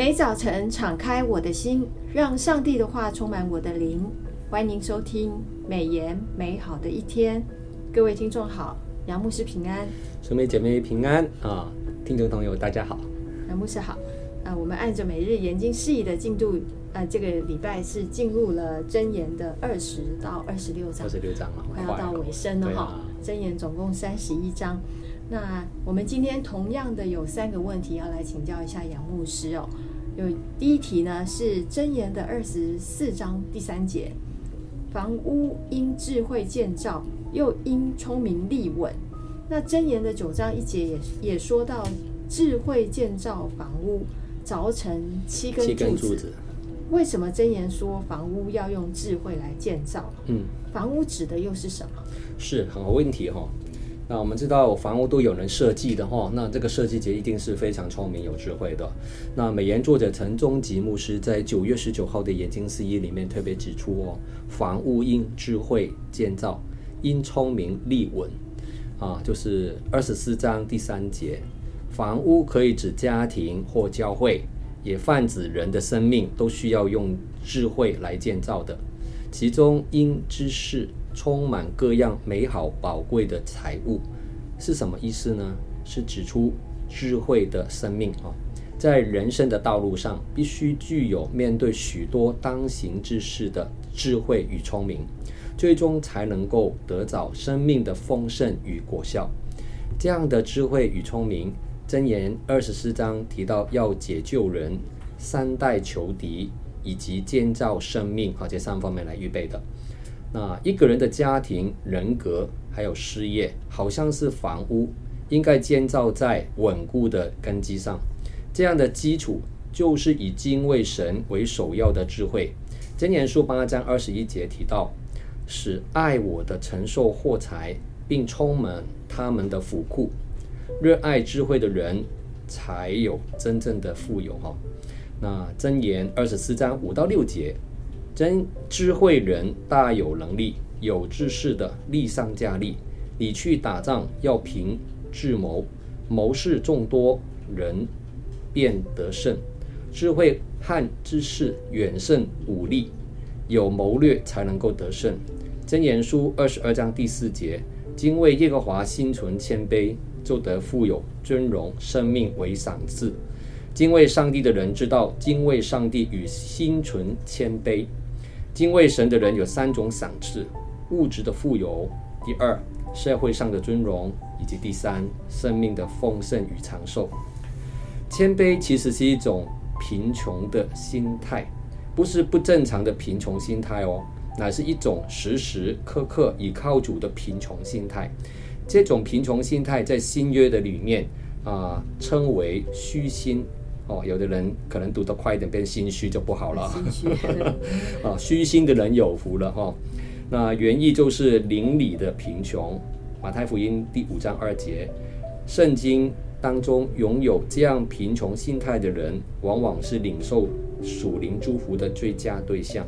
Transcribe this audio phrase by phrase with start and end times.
[0.00, 4.02] 每早晨敞开我的心，让上帝的话充满我的灵。
[4.48, 5.30] 欢迎收听
[5.68, 7.44] 美言美好的一天，
[7.92, 9.86] 各位听众好，杨牧师平安，
[10.22, 11.70] 兄妹姐妹平安啊！
[12.02, 12.98] 听众朋友大家好，
[13.50, 13.98] 杨牧师好。
[14.42, 16.58] 啊，我们按着每日研经释义的进度，
[16.94, 23.00] 呃，这个礼拜是进入了箴言的二十到二十六章，二十六章了，快要到尾声了哈。
[23.22, 24.80] 箴言总共三十一章。
[25.28, 29.68] 那我们今天同样的有三个问题要来请教一下杨牧师哦。
[30.20, 34.12] 有第一题呢是箴言的二十四章第三节，
[34.92, 37.02] 房屋因智慧建造，
[37.32, 38.92] 又因聪明立稳。
[39.48, 41.88] 那箴言的九章一节也也说到
[42.28, 44.02] 智慧建造房屋，
[44.44, 46.34] 凿成七根柱子。
[46.90, 50.12] 为什么箴言说房屋要用智慧来建造？
[50.26, 52.02] 嗯，房屋指的又是什么？
[52.36, 53.48] 是很好问题哈、哦。
[54.10, 58.90] 那我们知道房屋都有人设计的哈，那这个设计者一定是非常聪明有智慧的。
[59.36, 64.18] 那美言作者陈忠吉牧师在九月十九号的研经释义里面特别指出哦，
[64.48, 66.60] 房屋因智慧建造，
[67.02, 68.28] 因聪明立稳，
[68.98, 71.40] 啊，就是二十四章第三节，
[71.88, 74.42] 房屋可以指家庭或教会，
[74.82, 78.76] 也泛指人的生命都需要用智慧来建造的，
[79.30, 80.88] 其中因知识。
[81.14, 84.00] 充满各样美好宝贵的财物，
[84.58, 85.54] 是什么意思呢？
[85.84, 86.52] 是指出
[86.88, 88.30] 智慧的生命啊，
[88.78, 95.00] 在人生的道路上，必须具有面对许多当行之事的智慧与聪明，
[95.56, 99.28] 最终才能够得着生命的丰盛与果效。
[99.98, 101.52] 这样的智慧与聪明，
[101.88, 104.78] 箴言二十四章提到要解救人、
[105.18, 106.50] 善待仇敌
[106.82, 109.60] 以及建造生命啊，这三方面来预备的。
[110.32, 114.88] 那一个人的家庭、人格还有事业，好像是房屋，
[115.28, 117.98] 应该建造在稳固的根基上。
[118.52, 119.40] 这样的基础
[119.72, 122.52] 就是以敬畏神为首要的智慧。
[122.96, 124.92] 箴言书八章二十一节提到，
[125.48, 127.74] 使爱我的承受货财，
[128.06, 130.10] 并充满他们的府库。
[130.80, 132.04] 热爱智慧的人，
[132.46, 134.54] 才有真正的富有哈。
[135.20, 137.56] 那箴言二十四章五到六节。
[138.14, 142.76] 真智慧人大有能力，有志士的力上加力。
[143.18, 144.78] 你去打仗要凭
[145.12, 145.64] 智谋，
[146.08, 147.20] 谋士众多，
[147.54, 147.86] 人
[148.52, 149.36] 便得胜。
[149.92, 152.90] 智慧和知识远胜武力，
[153.48, 155.14] 有谋略才能够得胜。
[155.66, 157.60] 箴言书二十二章第四节：
[157.96, 159.94] 敬畏耶和华，心存谦卑，
[160.24, 163.12] 就得富有尊荣，生命为赏赐。
[163.74, 167.84] 敬畏上帝的人知道，敬畏上帝与心存谦卑。
[168.52, 170.46] 敬畏神的人有三种赏赐：
[170.90, 171.88] 物质的富有；
[172.24, 172.58] 第二，
[172.92, 177.08] 社会上的尊荣；以及第三，生命的丰盛与长寿。
[178.10, 179.46] 谦卑其实是一种
[179.80, 181.46] 贫穷的心态，
[181.94, 184.02] 不是不正常的贫穷心态哦，
[184.36, 188.10] 乃是一种时时刻刻倚靠主的贫穷心态。
[188.66, 191.06] 这种贫穷心态在新约的里面
[191.44, 193.44] 啊，称为虚心。
[193.88, 196.70] 哦，有的人可能读得快一点，变心虚就不好了。
[196.90, 197.08] 心虚
[198.06, 199.74] 啊，虚心的人有福了哈、哦。
[200.30, 202.80] 那原意就是邻里的贫穷。
[203.22, 204.88] 马太福音第五章二节，
[205.46, 210.48] 圣经当中拥有这样贫穷心态的人，往往是领受
[210.82, 212.86] 属灵祝福的最佳对象。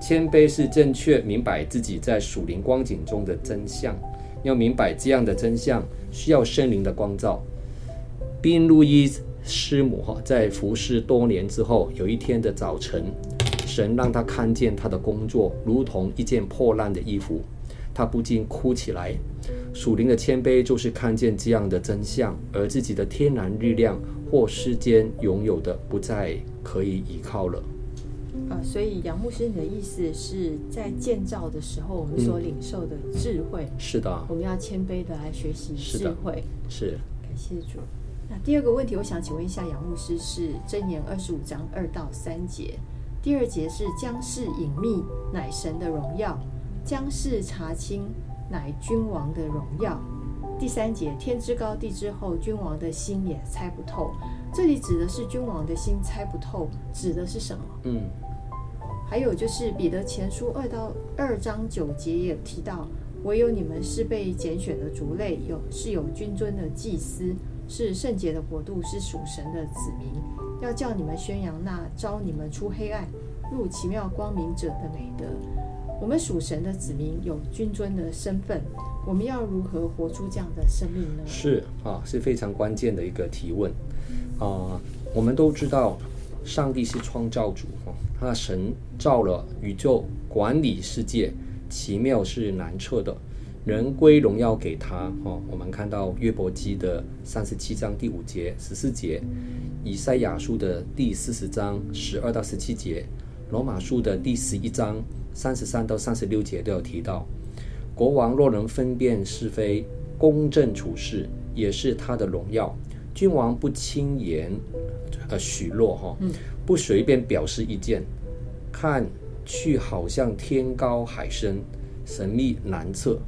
[0.00, 3.94] 谦卑是正确明白自己在属灵光景中的真相。
[4.42, 7.40] 要明白这样的真相，需要圣灵的光照。
[8.42, 9.10] 并路易
[9.44, 13.04] 师母哈，在服侍多年之后，有一天的早晨，
[13.66, 17.42] 神让他看见他的工作如同一件破烂的衣服，
[17.92, 19.14] 他不禁哭起来。
[19.74, 24.00] 属灵的谦卑就是看见这样的真相，而自己的天然力量
[24.30, 27.62] 或世间拥有的不再可以依靠了。
[28.48, 37.80] 啊，所以杨牧师，你的意思是在建造的时候，我们所领受的智慧，嗯、是的，我们要谦卑的来学习智慧，是，是感谢主。
[38.28, 42.78] 那第二个问题，我想请问一下杨牧师，是箴言二十五章二到三节，
[43.22, 46.38] 第二节是将事隐秘，乃神的荣耀；
[46.84, 48.08] 将事查清，
[48.50, 50.00] 乃君王的荣耀。
[50.58, 54.12] 第三节，天之高地之厚，君王的心也猜不透。
[54.52, 57.64] 这里指的是君王的心猜不透，指的是什么？
[57.82, 58.02] 嗯，
[59.06, 62.86] 还有就是彼得前书二到二章九节也提到，
[63.24, 67.34] 唯有你们是被拣选的族类，有是有君尊的祭司。
[67.68, 70.08] 是圣洁的国度，是属神的子民，
[70.60, 73.06] 要叫你们宣扬那招你们出黑暗
[73.52, 75.24] 入奇妙光明者的美德。
[76.00, 78.60] 我们属神的子民有君尊的身份，
[79.06, 81.22] 我们要如何活出这样的生命呢？
[81.24, 83.72] 是啊，是非常关键的一个提问
[84.38, 84.80] 啊。
[85.14, 85.96] 我们都知道，
[86.44, 91.32] 上帝是创造主哦，他神造了宇宙，管理世界，
[91.70, 93.16] 奇妙是难测的，
[93.64, 95.40] 人归荣耀给他哦。
[95.50, 99.22] 我们看到约伯记的三十七章第五节、十四节，
[99.82, 103.06] 以赛亚书的第四十章十二到十七节，
[103.50, 105.02] 罗马书的第十一章
[105.32, 107.26] 三十三到三十六节都有提到，
[107.94, 109.86] 国王若能分辨是非，
[110.18, 112.76] 公正处事，也是他的荣耀。
[113.14, 114.52] 君王不轻言，
[115.30, 116.16] 呃，许诺哈，
[116.66, 118.02] 不随便表示意见，
[118.70, 119.06] 看
[119.46, 121.62] 去好像天高海深，
[122.04, 123.18] 神秘难测。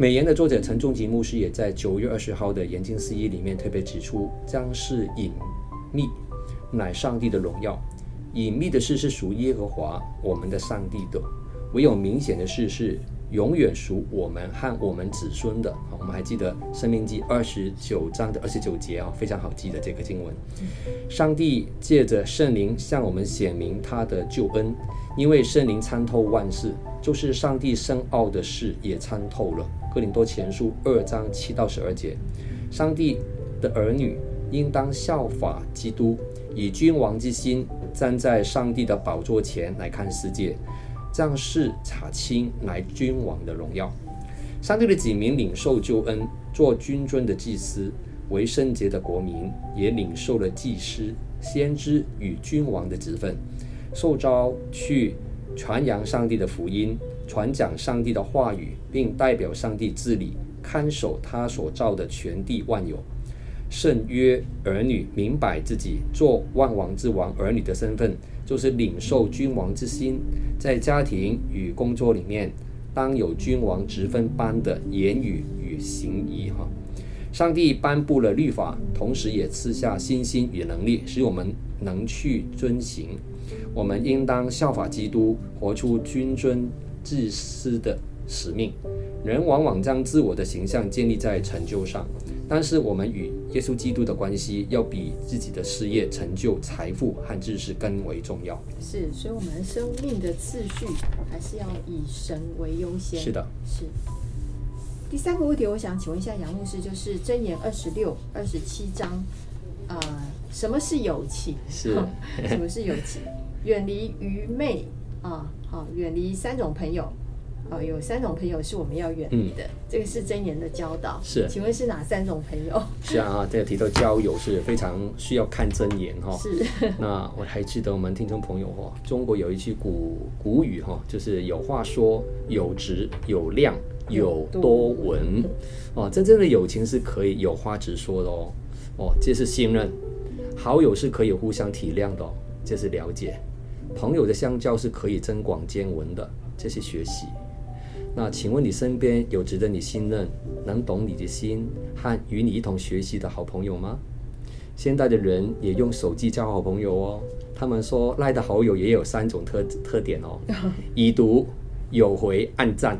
[0.00, 5.30] 美言的作者陈仲吉牧师也在九月二十号的研经四一里面特别指出，将是隐
[5.92, 6.08] 秘，
[6.72, 7.78] 乃上帝的荣耀。
[8.32, 11.20] 隐秘的事是属耶和华我们的上帝的，
[11.74, 12.98] 唯有明显的事是。
[13.32, 15.72] 永远属我们和我们子孙的。
[15.96, 20.34] 我们还记得《申命记》二十九章的二十九节啊，非常好记的这个经文。
[21.08, 24.74] 上帝借着圣灵向我们显明他的救恩，
[25.20, 26.72] 因为圣灵参透万事，
[27.02, 29.68] 就是上帝深奥的事也参透了。
[29.94, 32.16] 哥林多前书二章七到十二节，
[32.70, 33.18] 上帝
[33.60, 34.16] 的儿女
[34.50, 36.16] 应当效法基督，
[36.54, 40.56] 以君王之心站在上帝的宝座前来看世界。
[41.12, 43.92] 将士查清乃君王的荣耀，
[44.62, 47.92] 上帝的子民领受救恩，做君尊的祭司，
[48.30, 51.12] 为圣洁的国民，也领受了祭司、
[51.42, 53.36] 先知与君王的职分，
[53.92, 55.14] 受召去
[55.56, 56.96] 传扬上帝的福音，
[57.26, 60.32] 传讲上帝的话语，并代表上帝治理、
[60.62, 62.98] 看守他所造的全地万有。
[63.68, 68.16] 圣约儿女明白自己做万王之王儿女的身份。
[68.46, 70.18] 就是领受君王之心，
[70.58, 72.50] 在家庭与工作里面，
[72.92, 76.68] 当有君王职分般的言语与行仪哈。
[77.32, 83.18] 上帝颁布了律法，同时也赐下信心与能力，使我们能去遵行。
[83.72, 86.68] 我们应当效法基督，活出君尊
[87.02, 88.72] 自私的使命。
[89.24, 92.06] 人往往将自我的形象建立在成就上。
[92.48, 98.60] 但是我们与耶稣基督的关系要比自己的事业成就、财富和知识更为重要。
[98.80, 100.86] 是，所以，我们生命的次序
[101.30, 103.20] 还是要以神为优先。
[103.20, 103.84] 是的，是。
[105.10, 109.10] 第三个问题，我想请问一下杨牧师，就是箴言二十六、二十七章，
[109.88, 109.98] 呃，
[110.52, 111.56] 什么是友情？
[111.68, 111.94] 是，
[112.46, 113.20] 什么是友情？
[113.64, 114.84] 远离愚昧
[115.20, 117.12] 啊，好，远离三种朋友。
[117.70, 121.20] 哦，有三种朋友是我们要远离的，嗯、这个是箴言的教导。
[121.22, 122.82] 是，请问是哪三种朋友？
[123.02, 126.36] 是啊，这个提到交友是非常需要看箴言哈。
[126.36, 126.64] 是。
[126.98, 133.76] 那我还记得我们听众朋友哈，中国有一句古古语哈，就是有话说，有直有量，
[134.08, 135.44] 有多闻。
[135.94, 138.52] 哦，真正的友情是可以有话直说的哦。
[138.96, 139.90] 哦，这是信任。
[140.56, 142.24] 好友是可以互相体谅的，
[142.64, 143.38] 这是了解。
[143.94, 147.26] 朋友的相交是可以增广见闻的，这是学习。
[148.14, 150.28] 那请问你身边有值得你信任、
[150.66, 153.98] 能懂你的心和与你一同学习的好朋友吗？
[154.76, 157.20] 现代的人也用手机交好朋友哦。
[157.54, 160.40] 他们说赖的好友也有三种特特点哦：
[160.94, 161.46] 已读、
[161.90, 162.98] 有回、暗赞。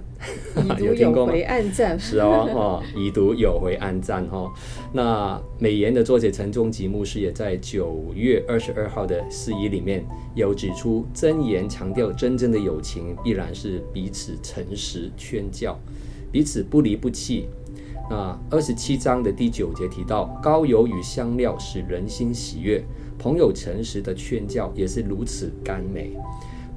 [0.79, 1.33] 有听过吗？
[1.47, 4.51] 暗赞是哦，哦，已读、有回、暗赞哈、哦。
[4.93, 10.05] 那美言的作者陈仲吉牧师也在九月二十二号的四一里面
[10.35, 15.79] 有指出，箴言强调真正的友情必然是彼此诚实劝教，
[16.31, 17.47] 彼此不离不弃。
[18.11, 22.82] 那二十七章的第九节提到，膏油与香料使人心喜悦，
[23.19, 26.11] 朋友诚实的劝教也是如此甘美。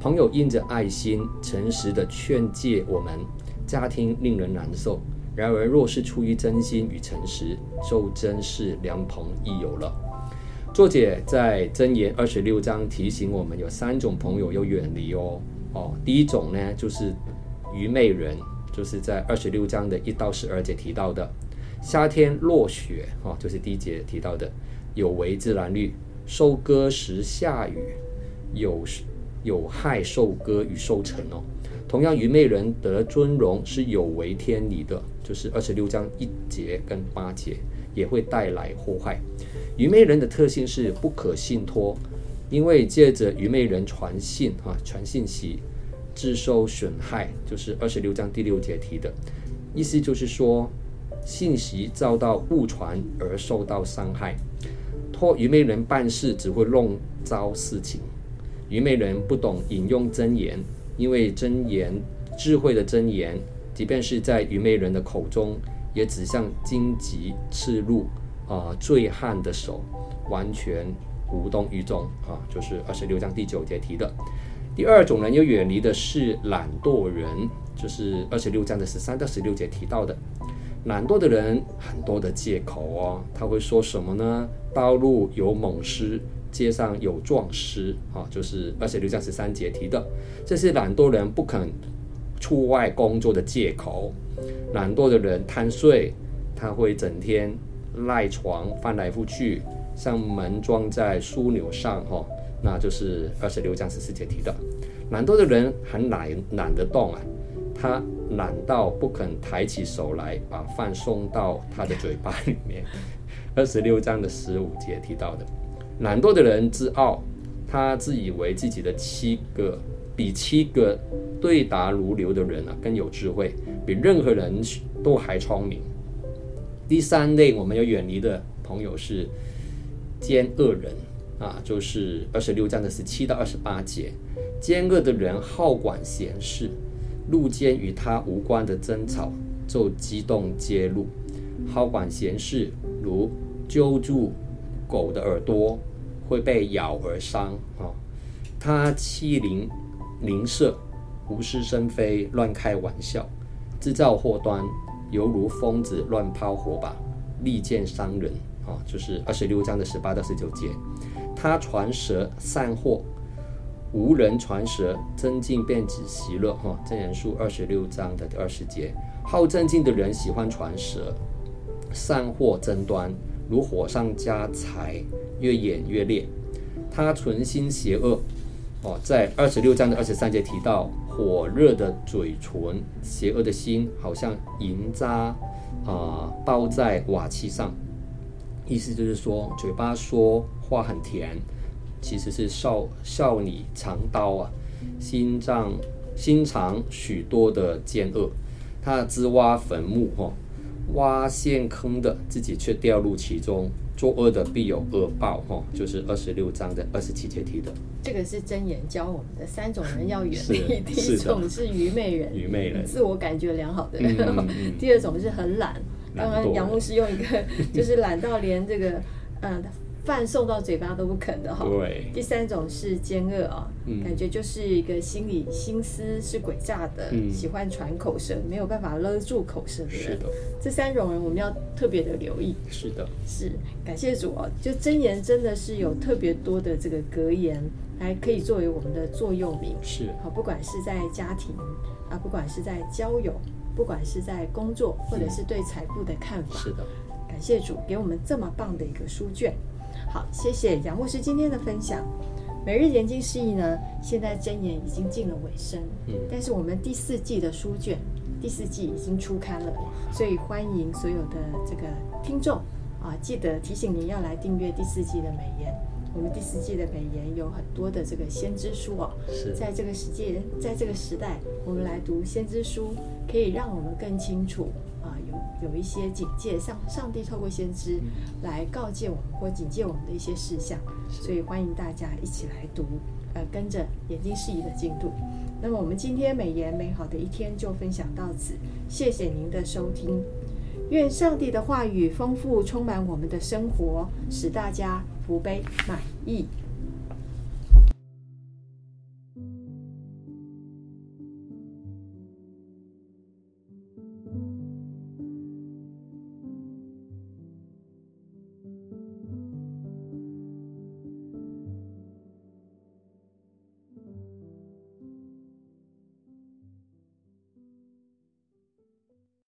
[0.04, 3.18] 朋友因着爱心诚实的劝诫我们。
[3.66, 5.00] 家庭令人难受，
[5.34, 7.58] 然而若是出于真心与诚实，
[7.90, 9.96] 就真是良朋益友了。
[10.74, 15.40] 作者在箴言二十六章提醒我们，有三种朋友要远离哦。
[15.74, 17.16] 哦，第一种呢，就是
[17.74, 18.36] 愚昧人，
[18.74, 21.32] 就是在二十六章的一到十二节提到的。
[21.82, 24.52] 夏天落雪，哦，就是第一节提到的，
[24.96, 25.94] 有违自然律；
[26.26, 27.96] 收割时下雨，
[28.54, 29.04] 有时
[29.44, 31.44] 有害收割与收成哦。
[31.88, 37.58] 同样，愚昧人得尊荣是有违天理的，就是二十六章一节跟八节
[37.94, 39.20] 也会带来祸害。
[39.78, 41.96] 愚昧人的特性是不可信托，
[42.50, 45.60] 因为借着愚昧人传信啊，传信息，
[46.16, 49.14] 自受损害，就是二十六章第六节提的
[49.76, 50.68] 意思，就是说
[51.24, 54.36] 信息遭到误传而受到伤害。
[55.12, 58.02] 托愚昧人办事，只会弄糟事情。
[58.70, 60.60] 愚昧人不懂引用真言。
[60.96, 61.92] 因为真言，
[62.38, 63.36] 智慧的真言，
[63.74, 65.58] 即便是在愚昧人的口中，
[65.92, 68.06] 也指向荆棘刺入
[68.48, 69.84] 啊，醉汉的手，
[70.30, 70.86] 完全
[71.32, 74.14] 无动于衷啊，就是二十六章第九节提的。
[74.76, 77.26] 第二种人要远离的是懒惰人，
[77.76, 80.16] 就是二十六章的十三到十六节提到的。
[80.86, 84.48] 懒惰的人很多的借口哦，他会说什么呢？
[84.76, 86.22] 道路有猛狮，
[86.54, 90.02] 街上有壮士啊，就是二十六章十三节提的。
[90.46, 91.70] 这是懒惰人不肯
[92.40, 94.14] 出外工作的借口。
[94.74, 96.14] 懒惰的人贪睡，
[96.56, 97.54] 他会整天
[98.08, 99.62] 赖床翻来覆去，
[99.96, 102.26] 像门装在枢纽上哈。
[102.62, 104.56] 那就是二十六章十四节提的，
[105.12, 107.20] 懒惰的人很懒，懒得动啊，
[107.76, 108.02] 他
[108.38, 112.86] 懒到不肯抬起手来把饭送到他的嘴巴里面。
[113.56, 115.46] 二十六章的十五节提到的，
[116.00, 117.22] 懒惰的人自傲，
[117.68, 119.80] 他自以为自己的七个
[120.16, 120.98] 比七个
[121.42, 123.54] 对答如流的人啊更有智慧，
[123.86, 124.62] 比任何人
[125.04, 125.80] 都还聪明。
[126.88, 129.28] 第三类我们要远离的朋友是
[130.20, 130.92] 奸恶人。
[131.40, 134.14] 啊，就是二十六章的十七到二十八节，
[134.62, 136.70] 奸恶的人好管闲事，
[137.30, 139.30] 路见与他无关的争吵，
[139.68, 141.06] 就激动揭露。
[141.68, 142.72] 好管闲事，
[143.02, 143.30] 如
[143.68, 144.32] 揪住
[144.94, 145.80] 狗的耳朵，
[146.30, 147.54] 会被咬而伤。
[147.80, 147.90] 啊，
[148.60, 149.68] 他欺凌
[150.22, 150.78] 邻舍，
[151.28, 153.28] 无事生非，乱开玩笑，
[153.80, 154.64] 制造祸端，
[155.10, 156.96] 犹如疯子乱抛火把，
[157.44, 158.32] 利剑伤人。
[158.68, 160.68] 啊，就是二十六章的十八到十九节。
[161.36, 163.02] 他传舌散祸，
[163.92, 166.54] 无人传舌，争竞便止息乐。
[166.54, 171.16] 哈，真言书二十六章的第二十节，好争竞的人喜欢传舌，
[171.92, 173.12] 散祸争端，
[173.50, 175.04] 如火上加柴，
[175.40, 176.26] 越演越烈。
[176.92, 178.20] 他存心邪恶，
[178.84, 185.36] 哦，在二十六章的二十三节提到，火热的嘴唇，邪恶的心，好像银渣
[185.86, 187.74] 啊、包在瓦器上。
[188.68, 191.38] 意思就是说，嘴巴说话很甜，
[192.02, 194.52] 其实是笑笑里藏刀啊，
[195.00, 195.74] 心脏
[196.16, 198.30] 心藏许多的奸恶，
[198.82, 200.32] 他自挖坟墓哈，
[200.94, 207.72] 挖陷坑的自己却掉入其中，作恶的必有恶报哈，就是二十六章的二十七节提的。
[208.04, 215.82] 这个是真言教我们的三种人要远离， 第一种是愚昧人，愚昧人，自我感觉良好的人，嗯嗯嗯、 第二种是很懒。
[216.16, 219.02] 刚刚杨牧师用一个， 就是懒到连这个，
[219.42, 219.64] 嗯，
[220.06, 221.66] 饭送到嘴巴都不肯的哈。
[221.66, 222.12] 对。
[222.14, 230.00] 第三种是奸恶啊，嗯、感觉就是一个心理心思是诡诈的，嗯、喜欢传口舌，没有办法勒住口舌的人。
[230.00, 230.26] 是的。
[230.62, 232.56] 这三种人我们要特别的留意。
[232.70, 233.08] 是的。
[233.26, 233.52] 是，
[233.86, 237.62] 感谢主哦，就真言真的是有特别多的这个格言，
[238.00, 239.76] 还可以作为我们的座右铭。
[239.82, 240.10] 是。
[240.22, 241.56] 好，不管是在家庭
[242.10, 243.34] 啊，不管是在交友。
[243.76, 246.86] 不管是在工作，或者是对财富的看法，是的，
[247.28, 249.56] 感谢主给我们这么棒的一个书卷。
[250.10, 252.06] 好，谢谢杨牧师今天的分享。
[252.66, 257.98] 每日研经释义呢，现在箴言已经进了尾声，嗯，但是我们第四季的书卷，
[258.42, 259.74] 第四季已经出刊了，
[260.12, 261.82] 所以欢迎所有的这个
[262.24, 262.58] 听众
[263.02, 265.74] 啊，记得提醒您要来订阅第四季的美言。
[266.16, 272.94] 我们第四季的美言有很多的这个先知书哦，是在这个世界，在这个时代，我们来读先知书，
[273.28, 274.93] 可以让我们更清楚啊，
[275.64, 278.00] 有有一些警戒，上上帝透过先知
[278.42, 280.78] 来告诫我们或警戒我们的一些事项，
[281.10, 282.84] 所以欢迎大家一起来读，
[283.34, 285.12] 呃，跟着眼睛适宜的进度。
[285.62, 288.54] 那么我们今天美言美好的一天就分享到此，
[288.88, 290.22] 谢谢您的收听，
[290.90, 295.04] 愿上帝的话语丰富充满我们的生活，使大家。
[295.26, 296.46] 福杯满溢。